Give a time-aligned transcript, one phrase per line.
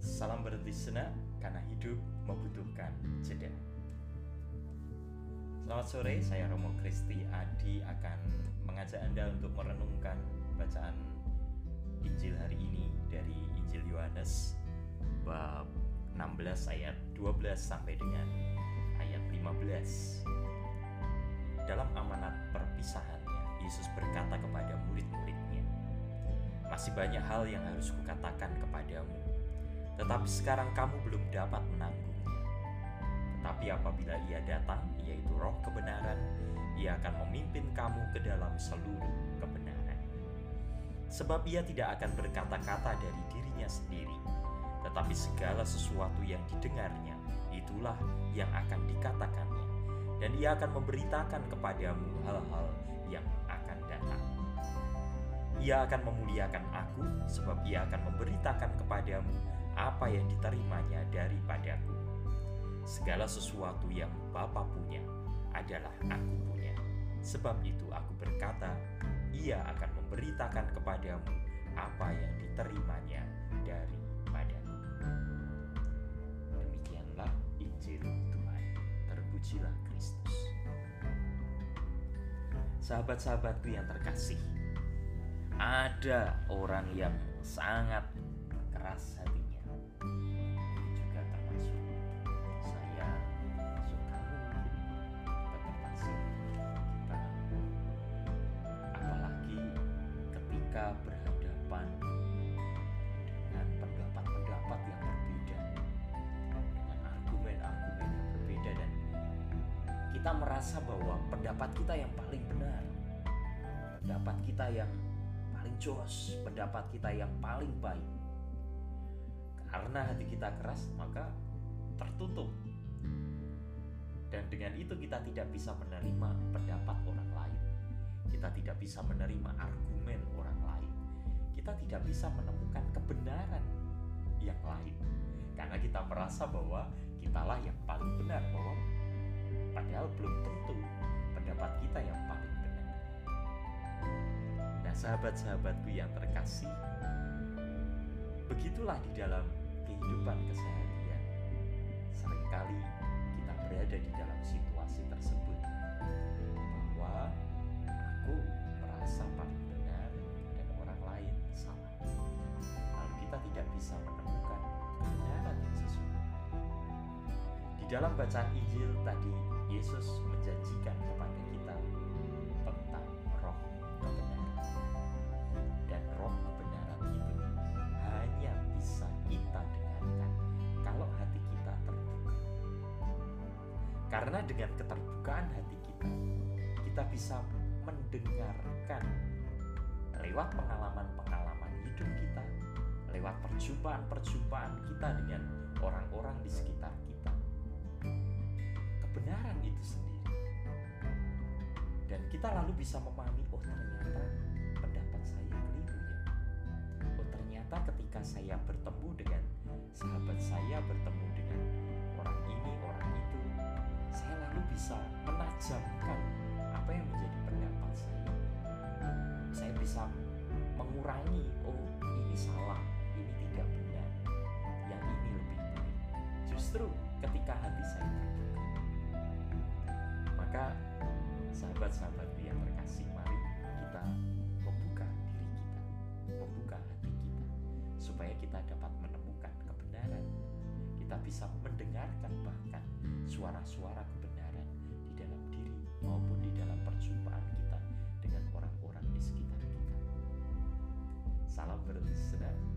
[0.00, 1.08] Salam bertisna
[1.40, 1.96] karena hidup
[2.28, 2.92] membutuhkan
[3.24, 3.48] jeda.
[5.64, 8.18] Selamat sore, saya Romo Kristi Adi akan
[8.66, 10.18] mengajak Anda untuk merenungkan
[10.58, 10.98] bacaan
[12.02, 14.58] Injil hari ini dari Injil Yohanes
[15.22, 15.70] bab
[16.18, 18.26] 16 ayat 12 sampai dengan
[18.98, 20.26] ayat 15.
[21.70, 25.62] Dalam amanat perpisahannya, Yesus berkata kepada murid-muridnya,
[26.70, 29.18] masih banyak hal yang harus kukatakan kepadamu,
[29.98, 32.38] tetapi sekarang kamu belum dapat menanggungnya.
[33.36, 36.16] Tetapi apabila ia datang, yaitu roh kebenaran,
[36.78, 39.12] ia akan memimpin kamu ke dalam seluruh
[39.42, 39.98] kebenaran.
[41.10, 44.18] Sebab ia tidak akan berkata-kata dari dirinya sendiri,
[44.86, 47.18] tetapi segala sesuatu yang didengarnya,
[47.50, 47.98] itulah
[48.32, 49.66] yang akan dikatakannya.
[50.22, 52.66] Dan ia akan memberitakan kepadamu hal-hal
[53.10, 54.39] yang akan datang.
[55.60, 59.36] Ia akan memuliakan aku, sebab ia akan memberitakan kepadamu
[59.76, 61.92] apa yang diterimanya daripadaku.
[62.88, 65.04] Segala sesuatu yang Bapa punya
[65.52, 66.72] adalah aku punya.
[67.20, 68.72] Sebab itu aku berkata,
[69.36, 71.32] ia akan memberitakan kepadamu
[71.76, 73.22] apa yang diterimanya
[73.62, 74.76] daripadaku.
[76.56, 77.30] Demikianlah
[77.60, 78.00] Injil
[78.32, 78.62] Tuhan.
[79.12, 80.36] Terpujilah Kristus.
[82.80, 84.40] Sahabat-sahabatku yang terkasih,
[85.60, 87.12] ada orang yang
[87.44, 88.00] sangat
[88.72, 89.60] keras hatinya.
[90.00, 90.40] Ini
[90.96, 91.76] juga termasuk
[92.64, 93.08] saya,
[93.44, 94.00] termasuk
[95.28, 97.18] kamu fase kita.
[98.96, 99.60] Apalagi
[100.32, 101.86] ketika berhadapan
[103.28, 105.60] dengan pendapat-pendapat yang berbeda,
[106.72, 108.90] dengan argumen-argumen yang berbeda dan
[110.16, 112.80] kita merasa bahwa pendapat kita yang paling benar,
[114.00, 114.88] pendapat kita yang
[115.80, 118.04] jos, pendapat kita yang paling baik.
[119.64, 121.24] Karena hati kita keras, maka
[121.96, 122.52] tertutup.
[124.28, 127.60] Dan dengan itu kita tidak bisa menerima pendapat orang lain.
[128.28, 130.92] Kita tidak bisa menerima argumen orang lain.
[131.56, 133.64] Kita tidak bisa menemukan kebenaran
[134.38, 134.94] yang lain.
[135.56, 136.86] Karena kita merasa bahwa
[137.24, 138.74] kitalah yang paling benar, bahwa
[139.74, 140.76] padahal belum tentu
[141.34, 141.99] pendapat kita
[145.00, 146.68] sahabat-sahabatku yang terkasih,
[148.52, 149.48] begitulah di dalam
[149.88, 151.22] kehidupan keseharian.
[152.12, 152.76] Seringkali
[153.40, 155.56] kita berada di dalam situasi tersebut
[157.00, 157.32] bahwa
[157.96, 158.36] aku
[158.84, 160.12] merasa paling benar
[160.52, 161.96] dan orang lain salah.
[162.92, 164.60] Lalu kita tidak bisa menemukan
[165.00, 166.36] kebenaran yang sesungguhnya.
[167.80, 169.32] Di dalam bacaan Injil tadi
[169.72, 171.72] Yesus menjanjikan kepada kita
[184.10, 186.10] Karena dengan keterbukaan hati kita,
[186.82, 187.38] kita bisa
[187.86, 189.06] mendengarkan
[190.18, 192.42] lewat pengalaman-pengalaman hidup kita,
[193.14, 195.42] lewat perjumpaan-perjumpaan kita dengan
[195.78, 197.32] orang-orang di sekitar kita.
[199.06, 200.34] Kebenaran itu sendiri.
[202.10, 204.22] Dan kita lalu bisa memahami, oh ternyata
[204.74, 206.18] pendapat saya keliru ya.
[207.14, 209.42] Oh ternyata ketika saya bertemu dengan
[209.94, 211.19] sahabat saya, bertemu
[214.80, 214.96] bisa
[215.28, 216.20] menajamkan
[216.72, 218.32] apa yang menjadi pendapat saya.
[219.52, 220.08] Saya bisa
[220.80, 222.80] mengurangi, oh ini salah,
[223.12, 224.08] ini tidak benar,
[224.88, 225.96] yang ini lebih baik.
[226.48, 226.88] Justru
[227.20, 229.92] ketika hati saya terbuka,
[230.40, 230.72] maka
[231.52, 233.36] sahabat-sahabatku yang terkasih, mari
[233.84, 234.00] kita
[234.64, 235.84] membuka diri kita,
[236.40, 237.52] membuka hati kita,
[238.00, 240.24] supaya kita dapat menemukan kebenaran.
[240.96, 242.84] Kita bisa mendengarkan bahkan
[243.28, 244.08] suara-suara
[251.92, 252.69] dengan orang-orang